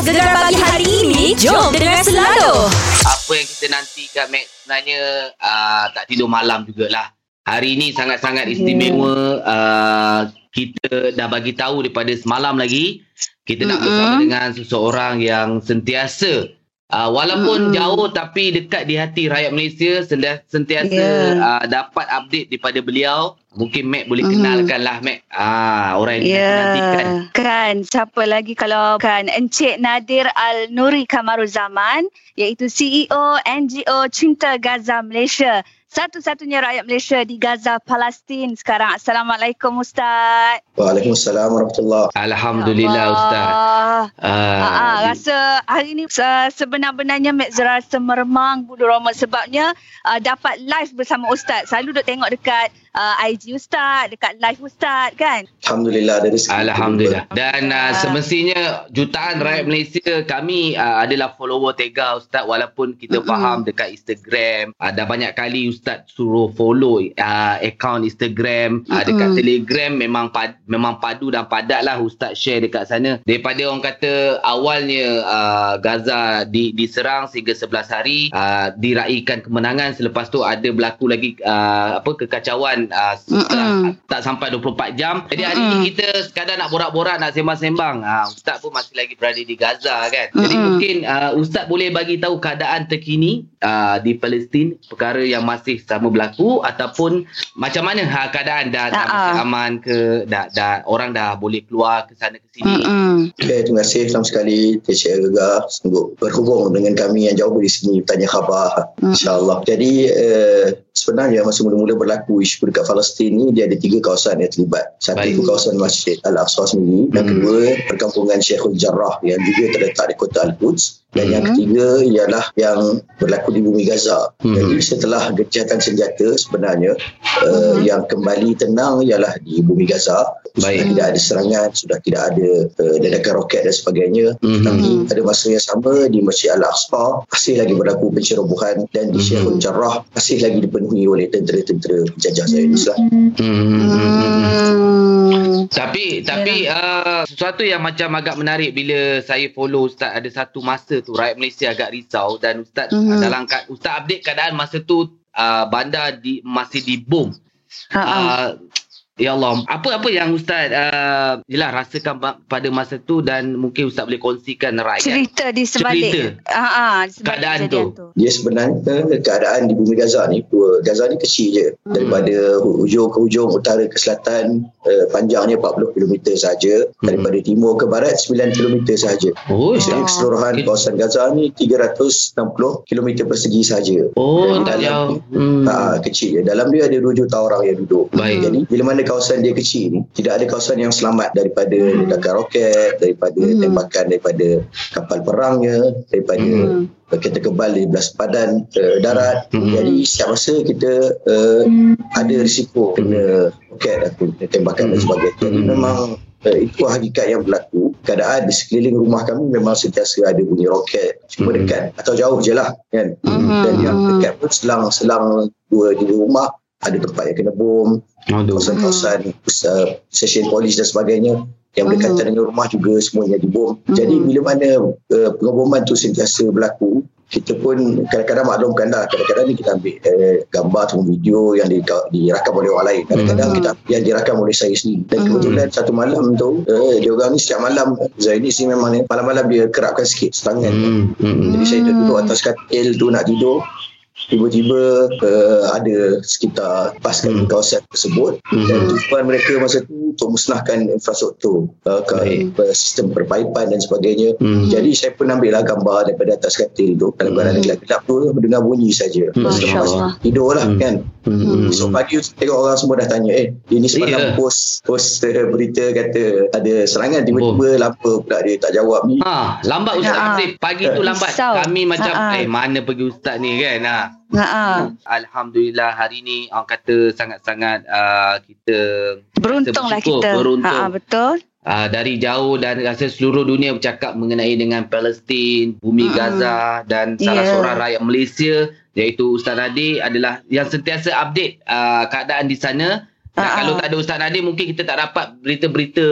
[0.00, 2.72] Kelas Gegar Pagi hari ini Jom dengar selalu
[3.04, 5.00] apa yang kita nantikan Mac sebenarnya
[5.36, 7.12] uh, tak tidur malam jugalah.
[7.44, 9.44] Hari ini sangat-sangat istimewa.
[9.44, 10.20] Uh,
[10.56, 13.04] kita dah bagi tahu daripada semalam lagi
[13.44, 13.92] kita nak Mm-mm.
[13.92, 16.48] bersama dengan seseorang yang sentiasa
[16.90, 17.74] uh, walaupun Mm-mm.
[17.74, 20.02] jauh tapi dekat di hati rakyat Malaysia
[20.46, 21.38] sentiasa Yeah.
[21.38, 23.20] uh, dapat update daripada beliau.
[23.50, 24.32] Mungkin Mac boleh Mhm.
[24.38, 25.26] kenalkan lah Mac.
[25.26, 27.06] Ah, orang yang Ya, nantikan.
[27.34, 32.06] kan siapa lagi kalau kan Encik Nadir Al-Nuri Kamaruzaman
[32.38, 35.66] iaitu CEO NGO Cinta Gaza Malaysia.
[35.90, 38.94] Satu-satunya rakyat Malaysia di Gaza, Palestin sekarang.
[38.94, 40.62] Assalamualaikum Ustaz.
[40.78, 43.42] Waalaikumsalam warahmatullahi Alhamdulillah Ya Ustaz.
[43.50, 44.02] Allah.
[44.22, 49.74] Ah, Ah, ah, rasa hari ni uh, sebenar-benarnya Mek Zara rasa meremang bulu roma sebabnya
[50.06, 51.66] uh, dapat live bersama Ustaz.
[51.74, 55.42] Selalu duk tengok dekat uh, IG Ustaz, dekat live Ustaz kan.
[55.66, 56.54] Alhamdulillah rezeki.
[56.70, 57.22] Alhamdulillah.
[57.34, 57.98] Dan uh, Ah.
[57.98, 58.60] semestinya
[58.94, 63.26] jutaan rakyat Malaysia kami uh, adalah follower Tega Ustaz walaupun kita Mm-mm.
[63.26, 69.28] faham dekat Instagram ada banyak kali Ustaz suruh follow uh, account Instagram uh, dekat.
[69.40, 73.22] Telegram memang pad, memang padu dan padat lah Ustaz share dekat sana.
[73.24, 80.28] Daripada orang kata awalnya uh, Gaza di, diserang sehingga 11 hari uh, diraihkan kemenangan selepas
[80.32, 83.96] tu ada berlaku lagi uh, apa kekacauan uh, Mm-mm.
[84.10, 85.24] tak sampai 24 jam.
[85.28, 85.72] Jadi hari Mm-mm.
[85.84, 88.02] ni kita sekadar nak borak-borak nak sembang-sembang.
[88.02, 90.26] Ha, Ustaz pun masih lagi berada di Gaza kan.
[90.32, 90.66] Jadi Mm-mm.
[90.66, 96.10] mungkin uh, Ustaz boleh bagi tahu keadaan terkini uh, di Palestin, perkara yang masih sama
[96.10, 97.22] berlaku ataupun
[97.54, 101.62] macam mana ha, keadaan dah, dah Ah, masih aman ke dah, dah orang dah boleh
[101.68, 102.82] keluar ke sana ke sini.
[103.36, 108.00] Okay, terima kasih sama sekali Encik Gegar sanggup berhubung dengan kami yang jauh di sini
[108.02, 109.12] bertanya khabar Mm.
[109.16, 109.58] insyaAllah.
[109.68, 114.50] Jadi eh, sebenarnya masa mula-mula berlaku isu dekat Palestin ni dia ada tiga kawasan yang
[114.50, 114.96] terlibat.
[114.98, 115.42] Satu Baik.
[115.46, 117.10] kawasan Masjid Al-Aqsa sendiri.
[117.14, 117.30] Yang Mm.
[117.36, 121.00] kedua perkampungan Syekhul Jarrah yang juga terletak di kota Al-Quds.
[121.10, 121.48] Dan yang Mhm.
[121.50, 122.78] ketiga ialah yang
[123.18, 124.30] berlaku di bumi Gaza.
[124.46, 124.54] Mhm.
[124.54, 126.94] Jadi setelah gencatan senjata sebenarnya
[127.42, 127.82] uh, Mhm.
[127.82, 130.38] yang kembali tenang ialah di bumi Gaza.
[130.54, 130.94] Sudah Baik.
[130.94, 132.48] tidak ada serangan, sudah tidak ada
[132.78, 134.26] uh, ledakan roket dan sebagainya.
[134.38, 134.62] Mhm.
[134.62, 139.18] Tapi pada masa yang sama di Masjid Al-Aqsa masih lagi berlaku pencerobohan dan di.
[139.18, 142.96] Syekhul Jarrah masih lagi dipenuhi oleh tentera-tentera penjajah Zionis lah.
[142.96, 143.28] Hmm.
[143.36, 144.40] Hmm.
[145.68, 151.04] Tapi tapi uh, sesuatu yang macam agak menarik bila saya follow Ustaz ada satu masa
[151.04, 155.64] tu rakyat Malaysia agak risau dan Ustaz uh, dalam Ustaz update keadaan masa tu uh,
[155.68, 157.30] bandar di masih dibom.
[157.94, 158.16] Ha, ha.
[158.18, 158.48] Uh,
[159.20, 164.16] ya Allah, apa-apa yang Ustaz uh, jelah rasakan pada masa tu dan mungkin Ustaz boleh
[164.16, 165.04] kongsikan rakyat.
[165.04, 166.48] cerita di sebalik Cerita.
[166.48, 167.82] ha, ha, di sebalik Keadaan tu.
[168.16, 168.80] Dia sebenarnya
[169.18, 171.66] keadaan di bumi Gaza ni, dua- Gaza ni kecil je.
[171.84, 171.92] Hmm.
[171.92, 176.88] Daripada hujung ke hujung, utara ke selatan, eh, panjangnya 40 km sahaja.
[176.98, 179.30] Daripada timur ke barat, 9 km sahaja.
[179.46, 180.64] Oh, Jadi keseluruhan Okey.
[180.64, 183.98] kawasan Gaza ni 360 km persegi sahaja.
[184.14, 185.10] oh tak Dalam- jauh.
[185.30, 185.64] Hmm.
[185.64, 186.40] Ha, kecil je.
[186.42, 188.08] Dalam dia ada 2 juta orang yang duduk.
[188.12, 188.42] Baik.
[188.42, 193.02] Jadi bila mana kawasan dia kecil ni, tidak ada kawasan yang selamat daripada ledakan roket,
[193.02, 193.58] daripada Hmm.
[193.58, 194.48] tembakan daripada
[194.94, 195.78] kapal perangnya,
[196.14, 196.86] daripada Hmm.
[197.10, 199.50] kereta kebal di belah sepadan uh, darat.
[199.50, 199.74] Hmm.
[199.74, 200.92] Jadi setiap masa kita
[201.26, 201.62] uh,
[202.14, 205.04] ada risiko kena roket ataupun kena tembakan dan Hmm.
[205.10, 205.34] sebagainya.
[205.42, 205.68] Jadi Hmm.
[205.74, 205.96] memang
[206.46, 207.90] uh, itu hakikat yang berlaku.
[208.06, 211.18] Keadaan di sekeliling rumah kami memang sentiasa ada bunyi roket.
[211.34, 211.66] Cuma Hmm.
[211.66, 213.18] dekat atau jauh je lah kan.
[213.26, 213.48] Mhm.
[213.66, 216.48] Dan yang dekat pun selang-selang dua di rumah
[216.80, 218.00] ada tempat yang kena bom,
[218.32, 218.56] Aduh.
[218.56, 221.44] kawasan-kawasan uh, stesen polis dan sebagainya
[221.78, 223.78] yang berkaitan dengan rumah juga semuanya dibom.
[223.86, 223.94] Mhm.
[223.94, 227.78] Jadi bila mana uh, pengeboman tu sentiasa berlaku, kita pun
[228.10, 231.78] kadang-kadang maklumkan lah, kadang-kadang ni kita ambil uh, gambar atau video yang di,
[232.10, 233.02] dirakam oleh orang lain.
[233.06, 233.56] Kadang-kadang Mhm.
[233.60, 235.06] kita yang dirakam oleh saya sendiri.
[235.06, 239.00] Dan kebetulan satu malam tu, uh, dia orang ni setiap malam, Zainis ni memang ni,
[239.06, 240.74] malam-malam dia kerapkan sikit setangan.
[240.74, 241.02] Hmm.
[241.22, 241.54] Hmm.
[241.54, 243.62] Jadi saya duduk atas katil tu nak tidur.
[244.30, 244.80] Tiba-tiba
[245.12, 247.46] uh, ada sekitar pasukan Hmm.
[247.46, 248.62] kawasan tersebut Hmm.
[248.64, 254.38] dan tujuan mereka masa tu untuk musnahkan infrastruktur uh, ke, sistem perpaipan dan sebagainya.
[254.38, 254.66] Hmm.
[254.66, 257.62] Jadi saya pun ambil lah gambar daripada atas katil tu keadaan Hmm.
[257.62, 259.34] gelap-gelap tu mendengar bunyi saja.
[259.34, 259.50] Hmm.
[260.20, 260.78] Tidur lah Hmm.
[260.78, 260.94] kan.
[261.20, 261.68] Hmm.
[261.68, 264.32] Esok pagi tengok orang semua dah tanya eh ini semalam Ya.
[264.32, 269.18] post post uh, berita kata ada serangan tiba-tiba lampu pula dia tak jawab ni.
[269.20, 270.38] Ha, lambat Ustaz Ha.
[270.56, 271.28] Pagi tu lambat.
[271.28, 271.52] Risau.
[271.60, 272.36] Kami macam ha.
[272.36, 273.80] eh mana pergi Ustaz ni kan.
[273.82, 273.98] Ha.
[274.30, 274.66] Ha, ha.
[275.10, 278.78] Alhamdulillah hari ni orang kata sangat-sangat uh, kita
[279.36, 280.30] Beruntunglah bersyukur, kita.
[280.38, 280.70] beruntung.
[280.70, 281.34] Ha, ha, betul.
[281.62, 286.16] uh, dari jauh dan rasa seluruh dunia bercakap mengenai dengan Palestin, bumi Mm-mm.
[286.16, 287.50] Gaza dan salah Yeah.
[287.52, 288.54] seorang rakyat Malaysia
[288.92, 293.06] iaitu Ustaz Nadir adalah yang sentiasa update uh, keadaan di sana.
[293.30, 293.78] Dan Ah, kalau ah.
[293.78, 296.06] tak ada Ustaz Nadir mungkin kita tak dapat berita-berita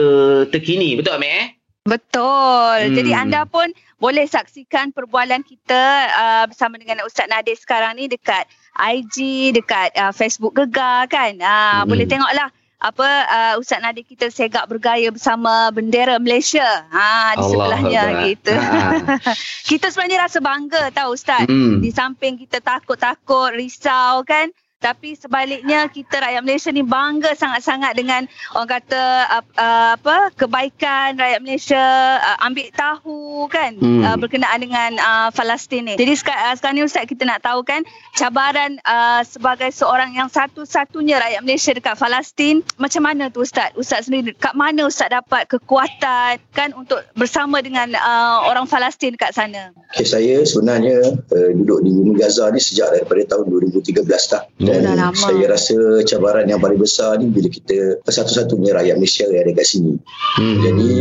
[0.47, 0.95] terkini.
[0.95, 1.47] Betul Amir eh?
[1.87, 2.75] Betul.
[2.89, 2.95] Hmm.
[2.95, 8.47] Jadi anda pun boleh saksikan perbualan kita uh, bersama dengan Ustaz Nadir sekarang ni dekat
[8.79, 11.35] IG, dekat uh, Facebook Gegar kan.
[11.39, 11.87] Uh, Hmm.
[11.87, 12.49] Boleh tengoklah
[12.79, 16.63] apa uh, Ustaz Nadir kita segak bergaya bersama bendera Malaysia.
[16.63, 18.23] Ha di Allah sebelahnya Akbar.
[18.23, 18.53] gitu.
[18.55, 18.79] Ha.
[19.75, 21.43] kita sebenarnya rasa bangga tahu Ustaz.
[21.43, 21.83] Hmm.
[21.83, 24.47] Di samping kita takut-takut, risau kan.
[24.79, 28.23] Tapi sebaliknya kita rakyat Malaysia ni bangga sangat-sangat dengan
[28.55, 31.83] orang kata uh, uh, apa kebaikan rakyat Malaysia
[32.23, 34.07] uh, ambil tahu kan Hmm.
[34.07, 35.99] uh, berkenaan dengan uh, Palestin ni.
[35.99, 37.83] Jadi sekarang, uh, sekarang ni Ustaz kita nak tahu kan
[38.15, 43.75] cabaran uh, sebagai seorang yang satu-satunya rakyat Malaysia dekat Palestin macam mana tu Ustaz?
[43.75, 49.35] Ustaz sendiri kat mana Ustaz dapat kekuatan kan untuk bersama dengan uh, orang Palestin dekat
[49.35, 49.75] sana?
[49.91, 54.43] Okay, saya sebenarnya uh, duduk di bumi Gaza ni sejak daripada tahun 2013 dah.
[54.69, 55.17] Dan Dah lama.
[55.17, 59.65] saya rasa cabaran yang paling besar ni bila kita satu-satunya rakyat Malaysia yang ada kat
[59.65, 59.93] sini.
[60.37, 60.57] Hmm.
[60.61, 60.91] Jadi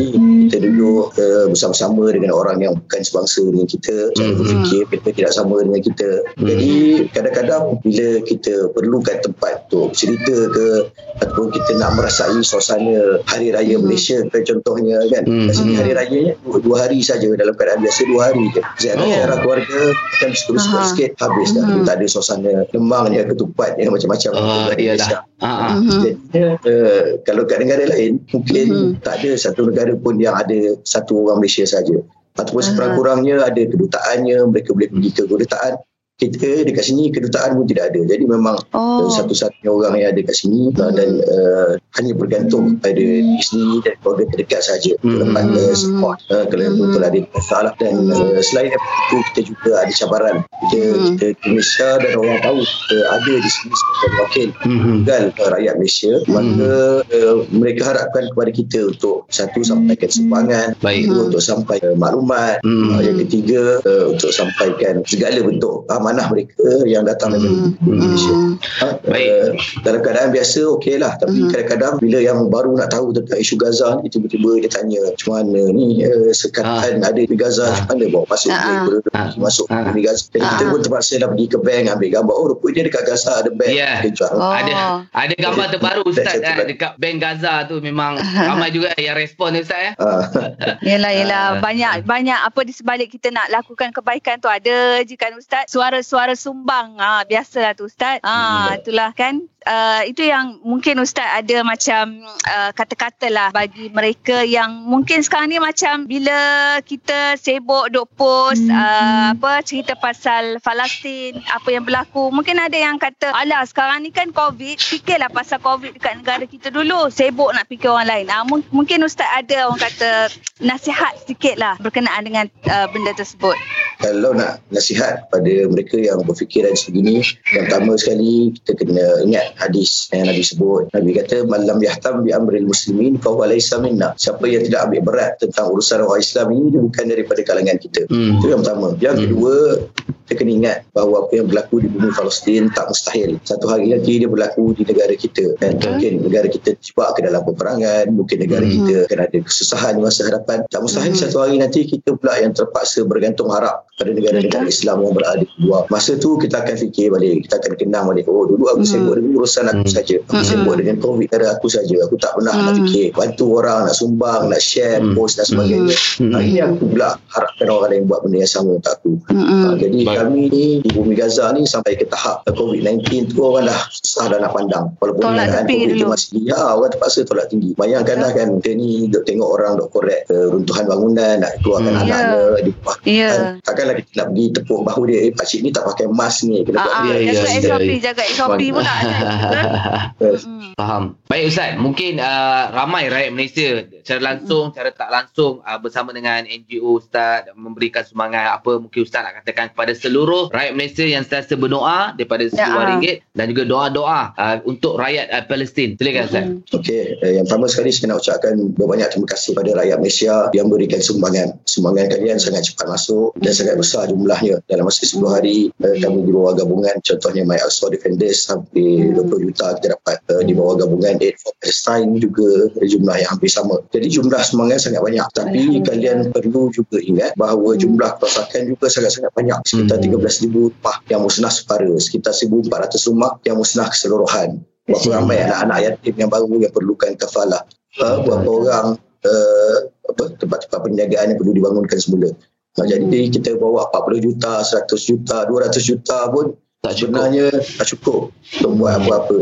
[0.48, 4.38] kita duduk uh, bersama-sama dengan orang yang bukan sebangsa dengan kita, cara Hmm.
[4.40, 6.10] berfikir mereka tidak sama dengan kita.
[6.36, 6.46] Hmm.
[6.48, 6.72] Jadi
[7.12, 10.66] kadang-kadang bila kita perlukan tempat untuk cerita ke
[11.18, 15.24] ataupun kita nak merasai suasana hari raya Malaysia ke contohnya kan.
[15.26, 15.46] Hmm.
[15.50, 18.60] Kat sini hari rayanya dua, dua hari saja dalam keadaan biasa dua hari je.
[18.80, 19.80] Ziarah-ziarah keluarga
[20.22, 20.80] kan Aha.
[20.92, 21.64] sikit habis dah.
[21.64, 21.84] Hmm.
[21.84, 23.24] Tak ada suasana lemang dia
[23.58, 24.30] ketupat yang macam-macam.
[24.38, 25.08] Oh, iyalah.
[25.42, 25.50] Ha.
[25.50, 25.66] ha.
[25.74, 25.90] Mhm.
[25.90, 28.90] Jadinya uh, kalau kat negara lain mungkin Mhm.
[29.02, 31.98] tak ada satu negara pun yang ada satu orang Malaysia saja.
[32.38, 32.68] Ataupun Aha.
[32.70, 35.74] sekurang-kurangnya ada kedutaannya, mereka boleh pergi ke kedutaan.
[36.18, 38.02] Kita dekat sini kedutaan pun tidak ada.
[38.02, 39.06] Jadi memang Oh.
[39.06, 39.10] oh.
[39.10, 43.94] satu-satunya orang yang ada kat sini uh, dan uh, hanya bergantung pada diri sendiri dan
[44.02, 45.30] keluarga terdekat saja untuk Hmm.
[45.30, 46.78] dapat uh, support uh, kalau Hmm.
[46.82, 51.04] betul ada masalah dan uh, selain daripada itu kita juga ada cabaran kita, Hmm.
[51.14, 54.78] kita di Malaysia dan orang tahu kita ada di sini sebagai wakil Hmm.
[54.82, 56.72] tunggal uh, rakyat Malaysia maka
[57.06, 61.06] uh, mereka harapkan kepada kita untuk satu sampaikan sumbangan Baik.
[61.08, 62.98] untuk sampai uh, maklumat Hmm.
[62.98, 67.76] uh, yang ketiga uh, untuk sampaikan segala bentuk amanah mereka yang datang dari Hmm.
[67.84, 68.32] Malaysia
[68.78, 69.28] Ha, Baik.
[69.28, 69.48] uh,
[69.82, 71.50] dalam keadaan biasa okeylah tapi Hmm.
[71.50, 75.60] kadang-kadang bila yang baru nak tahu tentang isu Gaza ni tiba-tiba dia tanya macam mana
[75.68, 77.76] ni uh, sekatan ada di Gaza Ah.
[77.76, 78.80] macam mana bawa masuk Ah.
[78.80, 79.28] boleh Ah.
[79.36, 79.90] masuk Ah.
[79.90, 80.70] di Gaza jadi kita Ah.
[80.70, 83.70] pun terpaksa dah pergi ke bank ambil gambar oh rupanya dia dekat Gaza ada bank
[83.70, 83.92] Ya.
[84.00, 84.48] dia jual Oh.
[84.48, 84.72] Ada
[85.12, 88.16] ada gambar terbaru Ustaz eh, dekat Bank Gaza tu memang
[88.48, 89.92] ramai juga yang respon ni Ustaz eh.
[89.98, 90.22] Ah.
[90.88, 91.60] Yelah yelah Ah.
[91.60, 95.66] banyak banyak apa di sebalik kita nak lakukan kebaikan tu ada je kan ustaz
[96.02, 96.96] suara-suara sumbang.
[96.98, 98.22] Ah biasalah tu ustaz.
[98.22, 98.78] Ah Hmm.
[98.82, 104.88] itulah kan Uh, itu yang mungkin Ustaz ada macam uh, kata-kata lah bagi mereka yang
[104.88, 106.40] mungkin sekarang ni macam bila
[106.88, 112.96] kita sibuk duk post uh, apa cerita pasal Palestin apa yang berlaku mungkin ada yang
[112.96, 117.68] kata alah sekarang ni kan COVID fikirlah pasal COVID dekat negara kita dulu sibuk nak
[117.68, 118.26] fikir orang lain.
[118.32, 120.32] Uh, mung- mungkin Ustaz ada orang kata
[120.64, 123.52] nasihat sikit lah berkenaan dengan uh, benda tersebut.
[124.00, 127.20] Kalau nak nasihat pada mereka yang berfikiran sebegini
[127.50, 132.30] yang pertama sekali kita kena ingat hadis yang Nabi sebut Nabi kata malam yahtam bi
[132.30, 136.46] amril muslimin fa huwa laysa minna siapa yang tidak ambil berat tentang urusan orang Islam
[136.54, 138.38] ini dia bukan daripada kalangan kita Hmm.
[138.38, 139.24] itu yang pertama yang Hmm.
[139.26, 139.54] kedua
[140.28, 144.20] kita kena ingat bahawa apa yang berlaku di bumi Palestin tak mustahil satu hari nanti
[144.20, 145.88] dia berlaku di negara kita dan Betul.
[145.88, 148.74] mungkin negara kita terjebak ke dalam peperangan mungkin negara Hmm.
[148.84, 151.22] kita akan ada kesusahan di masa hadapan tak mustahil Hmm.
[151.24, 154.76] satu hari nanti kita pula yang terpaksa bergantung harap pada negara-negara Betul.
[154.76, 158.28] Islam yang berada di luar masa tu kita akan fikir balik kita akan kenang balik
[158.28, 158.92] oh dulu aku Hmm.
[158.92, 159.96] sibuk dengan urusan aku Hmm.
[159.96, 160.44] saja aku Hmm.
[160.44, 162.78] sibuk dengan covid cara aku saja aku tak pernah nak Hmm.
[162.84, 165.16] fikir bantu orang nak sumbang nak share Hmm.
[165.16, 166.32] post dan sebagainya Hmm.
[166.36, 169.60] hari ni aku pula harapkan orang lain buat benda yang sama untuk aku Mm-mm.
[169.64, 170.17] Ha, jadi Baik.
[170.18, 172.98] Kami ni di bumi Gaza ni sampai ke tahap COVID-19
[173.30, 176.08] tu orang dah susah dah nak pandang walaupun Tolak keadaan tepi COVID tu dulu.
[176.10, 179.88] masih ya orang terpaksa tolak tinggi bayangkan dah kan kita ni duk tengok orang duk
[179.88, 182.00] korek uh, runtuhan bangunan nak keluarkan Hmm.
[182.00, 182.18] anaknya
[182.60, 183.30] di bawah Ya.
[183.60, 186.78] takkanlah kita nak pergi tepuk bahu dia eh pakcik ni tak pakai mask ni kena
[186.78, 187.96] buat Ah, ah, Ya, ya, jaga ya, SOP, ya.
[188.02, 188.84] jaga SOP pula.
[188.84, 189.04] kan?
[190.18, 190.72] Mm.
[190.74, 191.02] Faham.
[191.24, 196.42] Baik Ustaz, mungkin uh, ramai rakyat Malaysia secara langsung, secara tak langsung uh, bersama dengan
[196.42, 201.54] NGO Ustaz memberikan sumbangan apa mungkin Ustaz nak katakan kepada seluruh rakyat Malaysia yang sentiasa
[201.54, 202.72] berdoa daripada Ya.
[202.72, 205.94] RM10 dan juga doa-doa uh, untuk rakyat uh, Palestin.
[206.00, 206.44] Silakan Ustaz.
[206.48, 206.56] Mm.
[206.74, 210.66] Okey, eh, yang pertama sekali saya nak ucapkan berbanyak terima kasih kepada rakyat Malaysia yang
[210.72, 211.48] berikan sumbangan.
[211.68, 214.64] Sumbangan kalian sangat cepat masuk dan sangat besar jumlahnya.
[214.66, 219.46] Dalam masa 10 hari eh, kami di bawah gabungan contohnya My Aqsa Defenders hampir 20
[219.52, 223.78] juta kita dapat eh, di bawah gabungan Aid for Palestine juga jumlah yang hampir sama.
[223.92, 225.26] Jadi jumlah sumbangan sangat banyak.
[225.36, 229.58] Tapi kalian perlu juga ingat bahawa jumlah kerosakan juga sangat-sangat banyak.
[229.68, 230.18] Sekitar Hmm.
[230.22, 231.90] 13,000 rumah yang musnah separa.
[231.98, 234.62] Sekitar 1,400 rumah yang musnah keseluruhan.
[234.88, 237.62] Berapa ramai anak-anak yatim yang baru yang perlukan kafalah.
[238.00, 238.86] Uh, berapa orang
[239.24, 239.76] uh,
[240.08, 242.30] apa tempat-tempat perniagaan yang perlu dibangunkan semula.
[242.78, 247.10] Jadi kita bawa 40 juta, 100 juta, 200 juta pun Tak cukup.
[247.10, 249.38] sebenarnya tak cukup untuk buat apa-apa.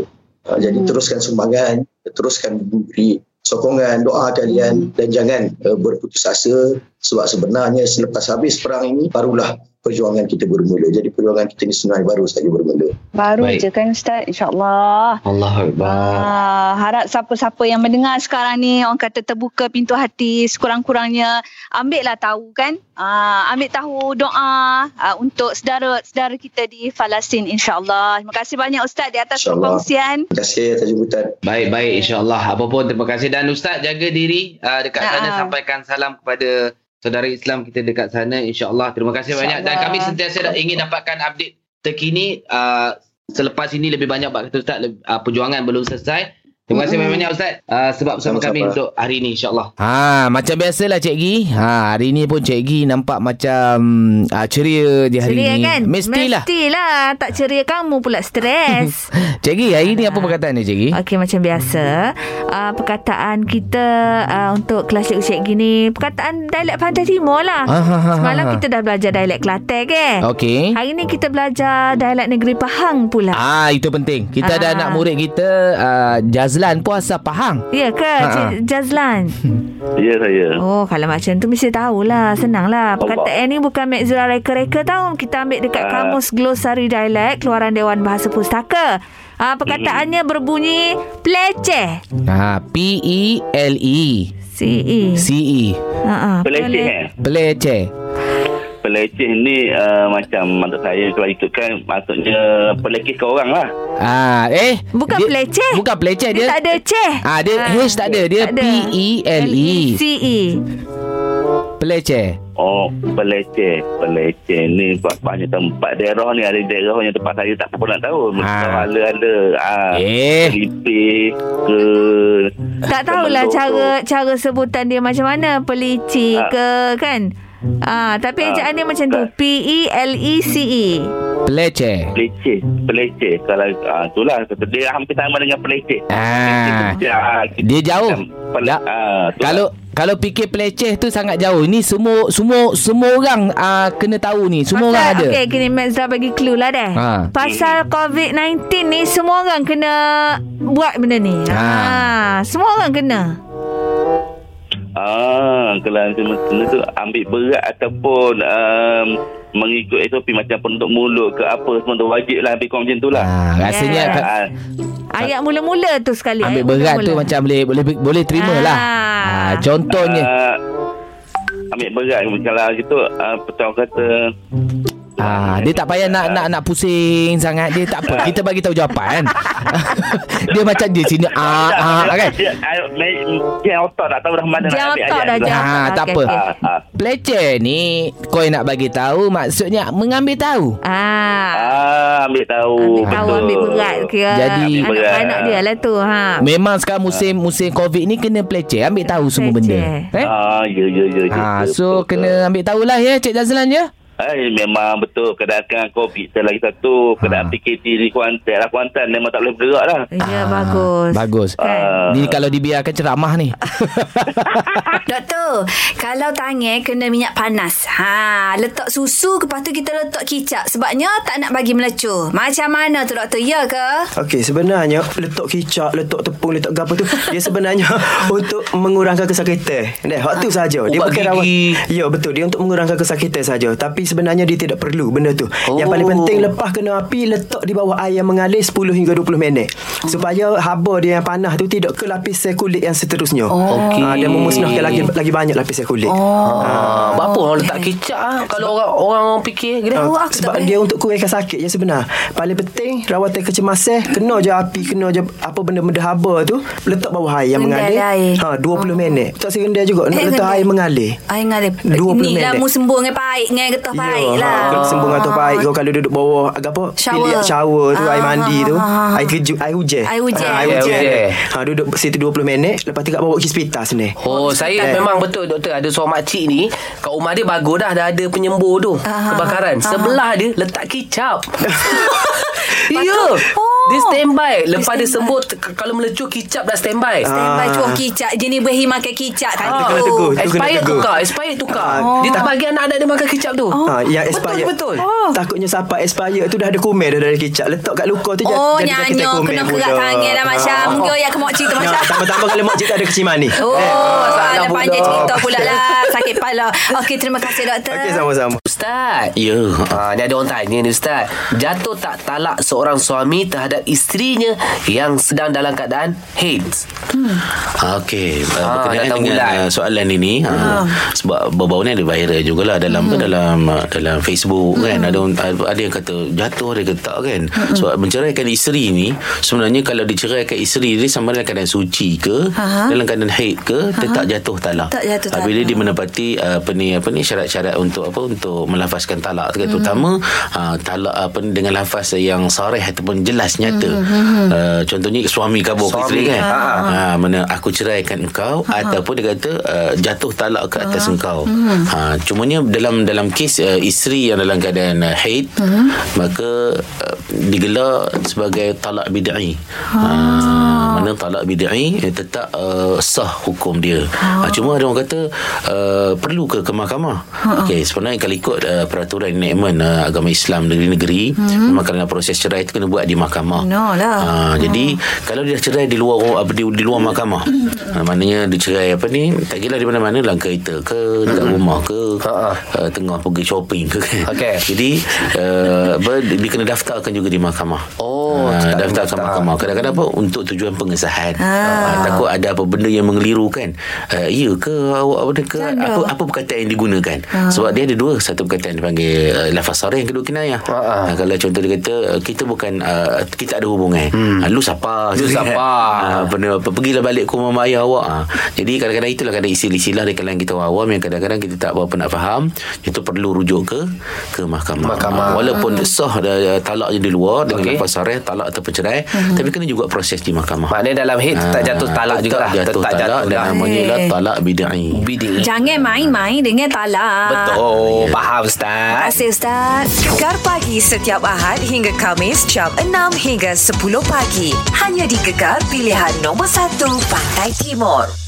[0.49, 1.85] Ha, jadi teruskan sumbangan,
[2.17, 8.85] teruskan beri sokongan doa kalian dan jangan uh, berputus asa sebab sebenarnya selepas habis perang
[8.87, 10.91] ini barulah perjuangan kita bermula.
[10.91, 12.91] Jadi perjuangan kita ni sebenarnya baru saja bermula.
[13.13, 13.63] Baru Baik.
[13.63, 16.11] je kan Ustaz InsyaAllah Allah Akbar.
[16.17, 21.39] Ah, harap siapa-siapa yang mendengar sekarang ni orang kata terbuka pintu hati sekurang-kurangnya
[21.71, 24.51] ambillah tahu kan ah, ambil tahu doa
[24.91, 29.55] ah, untuk saudara-saudara kita di Palestin insyaAllah terima kasih banyak Ustaz di atas InsyaAllah.
[29.71, 31.23] perkongsian Terima kasih atas jemputan.
[31.41, 32.41] Baik, baik insyaAllah.
[32.49, 33.31] Apa pun terima kasih.
[33.31, 35.29] Dan Ustaz jaga diri uh, dekat Ah, sana.
[35.31, 35.35] ah.
[35.39, 38.41] Sampaikan salam kepada saudara Islam kita dekat sana.
[38.41, 38.93] InsyaAllah.
[38.93, 39.63] Terima kasih banyak.
[39.63, 39.85] Dan InsyaAllah.
[39.85, 42.41] kami sentiasa ingin dapatkan update terkini.
[42.49, 42.97] Uh,
[43.31, 44.79] selepas ini lebih banyak Pak kata Ustaz.
[44.83, 46.46] Uh, perjuangan belum selesai.
[46.67, 47.15] Terima kasih Mm-mm.
[47.15, 47.53] banyak Ustaz.
[47.63, 48.51] Uh, sebab bersama Sama-sama.
[48.51, 49.71] kami untuk hari ini insyaAllah.
[49.77, 51.35] Ha, macam biasalah Cik Gi.
[51.49, 53.75] Ha, hari ni pun Cik Gi nampak macam
[54.27, 55.63] uh, ceria je hari Ceria ni.
[55.63, 55.81] kan?
[55.87, 56.43] Mestilah.
[56.43, 57.15] Mestilah.
[57.15, 59.07] Tak ceria kamu pula stres.
[59.47, 60.89] Cik Gi, hari ni apa perkataan dia Cik Gi?
[60.91, 61.85] Okey macam biasa
[62.45, 63.87] uh, Perkataan kita
[64.25, 68.13] uh, Untuk kelas cikgu cik gini Perkataan dialek Pantai Timur lah Ah, ha, ha, ha,
[68.17, 70.75] Semalam kita dah belajar dialek Kelantan ke Okey.
[70.75, 74.27] Hari ni kita belajar dialek negeri Pahang pula Ah, itu penting.
[74.27, 76.17] Kita ada anak murid kita uh,
[76.57, 77.61] Jazlan pun asal Pahang.
[77.69, 78.01] Ya ke?
[78.01, 79.29] Ha, Cik Jazlan?
[80.01, 80.57] Ya saya.
[80.57, 82.33] Oh kalau macam tu Mesti tahulah.
[82.33, 85.13] Senang lah Perkataan ni bukan Mek Zura reka-reka tau.
[85.13, 86.09] Kita ambil dekat Ah.
[86.09, 88.97] Kamus Glosari Dialek Keluaran Dewan Bahasa Pustaka.
[89.37, 92.01] Ah, perkataannya berbunyi Peleceh.
[92.25, 93.21] Ha, P E
[93.53, 94.33] L E.
[94.57, 95.63] C-E C E.
[96.03, 97.05] Ha, ha, Peleceh pele- eh.
[97.15, 97.81] Peleceh.
[98.87, 102.39] Peleceh ni uh, macam maksud saya kalau itu kan maksudnya
[102.79, 103.67] pelekehkan orang lah.
[103.99, 105.71] Ah, eh Bukan dia, peleceh.
[105.75, 106.47] Bukan peleceh Dia, dia.
[106.47, 107.11] tak ada ceh.
[107.19, 108.21] Ah, dia H tak ada.
[108.25, 108.71] Dia Tak P ada.
[108.95, 109.75] E L E.
[109.93, 110.39] C-E.
[111.77, 112.39] Peleceh.
[112.55, 113.83] Oh, peleceh.
[113.99, 118.33] Peleceh ni buat banyak tempat daerah ni ada daerah yang tempat saya tak pernah tahu.
[118.33, 118.81] Mesti Ah.
[118.83, 119.35] ada ada.
[119.57, 120.47] Ah, Eh.
[120.47, 121.35] Pelipih
[121.67, 121.81] ke
[122.81, 125.59] Tak tahulah cara cara sebutan dia macam mana.
[125.59, 126.47] Pelici Ah.
[126.47, 126.67] ke
[126.97, 127.35] kan?
[127.79, 128.51] Ah, tapi Ah.
[128.51, 129.19] ejaan dia macam tu.
[129.19, 129.33] Tak.
[129.35, 130.87] P-E-L-E-C-E.
[131.45, 131.97] Peleceh.
[132.11, 133.33] Peleceh, peleceh.
[133.41, 134.35] Kalau ah, itulah
[134.67, 135.99] dia hampir sama dengan peleceh.
[136.07, 136.91] Ah.
[136.99, 138.11] Ah, Dia jauh.
[138.49, 138.81] Pel- Tak.
[138.83, 139.39] ah, itulah.
[139.39, 141.63] Kalau kalau fikir peleceh tu sangat jauh.
[141.63, 144.61] Ini semua semua semua orang uh, kena tahu ni.
[144.61, 145.25] Semua orang ada.
[145.25, 146.91] Okey, kini Mek Zah bagi clue lah dah.
[146.93, 147.09] Ha.
[147.31, 149.93] Pasal COVID-19 ni semua orang kena
[150.59, 151.33] buat benda ni.
[151.47, 151.57] Ha.
[151.57, 152.43] Ha.
[152.43, 153.21] Semua orang kena.
[154.97, 159.07] Ah, kalau kena tu ambil berat ataupun um,
[159.53, 163.09] mengikut SOP macam penutup mulut ke apa semua tu wajib lah ambil kau macam tu
[163.09, 163.21] lah.
[163.21, 164.09] Ha, rasanya Yeah.
[164.11, 164.45] ka- Ah,
[165.17, 166.41] Ayat mula-mula tu sekali.
[166.41, 167.21] ambil berat tu mula-mula.
[167.21, 168.59] macam boleh boleh boleh terima Ah.
[168.59, 168.77] lah.
[168.77, 170.55] Ha, contohnya ah,
[171.69, 173.35] ambil berat kalau gitu uh,
[173.71, 174.07] kata
[175.17, 177.73] Ah, dia tak payah nak nak nak pusing sangat.
[177.73, 178.21] Dia tak apa.
[178.29, 179.25] Kita bagi tahu jawapan.
[180.53, 182.29] dia macam dia sini ah ah kan.
[182.31, 183.25] Dia, ah, main-
[183.59, 185.57] dia otak tak tahu dah mana Jam nak ambil tak ayat dah jam.
[185.57, 186.23] Ah, tak Okey, apa.
[186.23, 186.37] okey.
[186.37, 186.79] Ah, ah.
[186.93, 187.79] Peleceh ni
[188.29, 190.65] kau yang nak bagi tahu maksudnya mengambil tahu.
[190.79, 191.51] Ah.
[191.51, 192.77] Ah, ambil tahu.
[192.77, 193.41] Ambil tahu betul.
[193.41, 195.13] ambil berat kira Jadi- anak Berat.
[195.19, 196.25] anak dia lah tu ha.
[196.39, 199.75] Memang sekarang musim musim Covid ni kena peleceh, ambil tahu semua benda.
[199.75, 200.23] Eh?
[200.23, 201.23] Ah, ya, ya, ya.
[201.25, 203.89] ya, Ha, ya, so betul, kena ambil tahulah ya Cik Jazlan ya.
[204.17, 207.51] Eh, memang betul keadaan COVID dan lagi satu keadaan Ha.
[207.51, 211.11] PKP di Kuantan lah Kuantan memang tak boleh bergerak lah Ya Ah, bagus.
[211.13, 211.51] Bagus.
[211.55, 212.09] Ah.
[212.11, 213.53] Ni kalau dibiarkan ceramah ni.
[215.07, 215.63] Doktor,
[215.95, 221.39] kalau tangan kena minyak panas, ha, letak susu lepas tu kita letak kicap sebabnya tak
[221.39, 222.31] nak bagi melecur.
[222.31, 223.37] Macam mana tu doktor?
[223.37, 224.17] Ya ke?
[224.17, 227.87] Okey, sebenarnya letak kicap, letak tepung, letak gapo tu dia sebenarnya
[228.33, 229.93] untuk mengurangkan kesakitan.
[230.03, 230.81] Dah, hak tu saja.
[230.83, 231.27] Dia Ubat bukan gigi.
[231.27, 231.45] rawat.
[231.89, 232.31] Ya, betul.
[232.33, 233.69] Dia untuk mengurangkan kesakitan saja.
[233.71, 235.45] Tapi sebenarnya dia tidak perlu benda tu.
[235.67, 235.75] Oh.
[235.75, 239.35] Yang paling penting lepas kena api letak di bawah air yang mengalir 10 hingga 20
[239.37, 239.67] minit.
[240.01, 243.45] Supaya haba dia yang panas tu tidak ke lapisan kulit yang seterusnya.
[243.45, 243.99] Okey.
[243.99, 246.07] Ah, dia memusnahkan lagi lagi banyak lapisan kulit.
[246.07, 248.39] Ah, apa orang letak kicap ah?
[248.45, 249.83] Kalau orang orang fikir.
[249.89, 250.65] Ah, Oh, aku tak sebab boleh.
[250.65, 252.05] dia untuk kurangkan sakit je sebenar.
[252.31, 257.33] Paling penting rawatan kecemasan kena je api, kena je apa benda-benda haba tu letak bawah
[257.35, 257.99] air yang mengalir.
[257.99, 258.33] air.
[258.37, 259.35] Ha 20 minit.
[259.35, 261.11] Tak serendah juga nak Eh, letak air mengalir.
[261.25, 261.73] Ai ngalir.
[261.77, 262.61] 20 Ni lah minit.
[262.61, 264.59] mu sembuh dengan baik dengan getah baik Ya, lah.
[264.71, 266.83] ha, sembung atau baik kau kalau duduk bawah agak apa?
[266.93, 267.25] Shower.
[267.25, 269.17] Bilik shower tu Ah, air mandi tu, ah, ah, ah.
[269.17, 270.03] air kejut, air hujan.
[270.03, 270.47] Air hujan.
[270.47, 271.01] Ha, air hujan.
[271.49, 274.09] Ha duduk situ 20 minit lepas tu kat bawa pergi hospital sini.
[274.21, 274.93] Oh, saya Eh.
[274.93, 278.77] memang betul doktor ada seorang makcik ni kat rumah dia bagus dah dah ada penyembur
[278.77, 279.75] tu Ah, kebakaran.
[279.75, 281.41] ah, Sebelah dia letak kicap.
[282.87, 283.03] Ya.
[283.11, 283.35] Oh,
[283.87, 284.55] Dia standby.
[284.67, 287.21] Lepas dia sembuh t- kalau melecur kicap dah standby.
[287.21, 287.71] Standby Ah.
[287.71, 288.31] cuak kicap.
[288.33, 290.33] Jenis berhi makan kicap kan Ah, tu.
[290.33, 292.19] Expired tukar Expired tukar Ah.
[292.19, 294.65] Dia tak bagi anak-anak dia makan kicap tu Ha, yang expired.
[294.65, 294.95] Betul, betul.
[294.99, 295.29] Oh.
[295.31, 297.67] Takutnya siapa expired tu dah ada kumen dah dari kicap.
[297.67, 300.83] Letak kat luka tu Oh, jadi nyanyi kena kerat tangan dah macam.
[300.93, 302.01] Mungkin ya ke mak cerita macam.
[302.01, 303.49] tambah-tambah kalau cik tak ada keciman ni.
[303.57, 306.01] Oh, masalah ada panjang cerita pula lah.
[306.15, 306.65] Sakit kepala.
[306.97, 307.93] Okey, terima kasih doktor.
[307.93, 308.57] Okey, sama-sama.
[308.61, 309.57] Ustaz Ya.
[309.89, 314.55] ha, Ni ada orang tanya ni Ustaz Jatuh tak talak seorang suami Terhadap isterinya
[314.85, 316.87] Yang sedang dalam keadaan AIDS
[317.77, 319.55] Okey, uh, Ah, berkenaan dengan bulan.
[319.59, 323.19] uh, soalan ini uh, sebab baru-baru ni ada viral jugalah dalam hmm.
[323.19, 325.17] dalam uh, dalam Facebook kan ada
[325.63, 327.41] ada yang kata jatuh ada kata tak kan.
[327.73, 329.07] Sebab menceraikan isteri ni
[329.39, 332.89] sebenarnya kalau diceraikan isteri dia sama dalam keadaan suci ke Aha.
[332.89, 334.89] dalam keadaan haid ke tetap jatuh talak.
[334.89, 335.67] Tak jatuh Ah, Bila talak.
[335.67, 339.69] dia menepati uh, apa ni apa ni syarat-syarat untuk apa untuk melafazkan talak hmm.
[339.69, 340.17] terutama
[340.53, 343.89] uh, talak apa ni dengan lafaz yang sarih ataupun jelas nyata.
[344.47, 346.31] Uh, contohnya suami kabur ke isteri Suami.
[346.31, 346.41] kan.
[346.41, 346.75] Ha, ha.
[346.87, 348.79] Ha, mana aku ceraikan engkau uh-huh.
[348.79, 351.13] ataupun dia kata uh, jatuh talak ke atas uh-huh.
[351.17, 351.39] engkau.
[351.91, 355.85] Ha cumanya dalam dalam kes uh, isteri yang dalam keadaan uh, haid uh-huh.
[356.15, 357.15] maka uh,
[357.49, 359.57] digelar sebagai talak bid'i.
[359.93, 364.05] Ha mana talak bid'i eh, tetap uh, sah hukum dia.
[364.13, 365.19] Ha cuma ada orang kata
[365.69, 367.25] uh, perlu ke ke mahkamah.
[367.25, 367.65] Uh-huh.
[367.65, 371.73] Okey sebenarnya kalau ikut uh, peraturan enactment uh, agama Islam negeri-negeri uh-huh.
[371.73, 373.56] memang kalau proses cerai itu kena buat di mahkamah.
[373.65, 374.17] No lah.
[374.21, 374.93] Ha, jadi
[375.25, 377.43] kalau dia cerai di luar apa di, di luar mahkamah.
[377.93, 381.79] Ha, maknanya dia cerai apa ni tak kira di mana-mana dalam kereta ke dekat rumah
[381.83, 382.51] ke Ha, ha.
[382.81, 384.33] uh, tengah pergi shopping ke kan.
[384.33, 384.55] Okey.
[384.73, 384.89] Jadi
[385.37, 388.01] uh, dia, dia kena daftarkan juga di mahkamah.
[388.01, 389.17] Oh, ha, tak daftar daftar.
[389.23, 389.55] mahkamah.
[389.55, 391.33] Kadang-kadang apa untuk tujuan pengesahan.
[391.39, 391.47] Ah.
[391.47, 393.73] Ha, takut ada apa benda yang mengeliru kan.
[394.11, 397.17] Uh, ya ke awak apa ke apa apa perkataan yang digunakan.
[397.51, 400.61] Sebab dia ada dua satu perkataan dipanggil uh, lafaz sarih yang kedua kinayah.
[400.67, 400.97] Ha, ha.
[401.07, 404.07] Ha, kalau contoh dia kata uh, kita bukan uh, kita ada hubungan.
[404.11, 404.39] Hmm.
[404.43, 404.95] Ha, lu siapa?
[405.19, 405.69] Lu siapa?
[406.03, 408.05] Ha, benda apa pergilah balik ke rumah mak ayah awak.
[408.05, 408.15] Ha.
[408.57, 411.93] Jadi kadang-kadang itulah kadang istilah-istilah di kalangan kita orang awam yang kadang-kadang kita tak berapa
[411.97, 412.41] nak faham.
[412.83, 413.79] Itu perlu rujuk ke
[414.33, 414.97] ke mahkamah.
[414.97, 415.25] Mahkamah.
[415.31, 417.75] Ha, walaupun sah uh, talaknya di luar dengan Okey.
[417.77, 419.01] lafaz sarih talak ataupun cerai,
[419.33, 420.69] tapi kena juga proses di mahkamah.
[420.69, 423.37] Maknanya dalam haid Tetap Ha, jatuh talak juga lah tetap jatuh Tetap talak jatuh dan
[423.37, 424.09] lah namanya Eh.
[424.09, 424.85] talak bid'i.
[425.01, 427.29] Bidi Jangan main-main dengan talak.
[427.29, 429.87] Betul Faham Terima Ustaz kasih Ustaz.
[430.03, 433.73] Gegar pagi setiap Ahad hingga Kamis jam 6 hingga 10
[434.05, 434.53] pagi.
[434.77, 436.77] Hanya di Gegar pilihan nombor 1
[437.09, 438.26] Pantai Timur.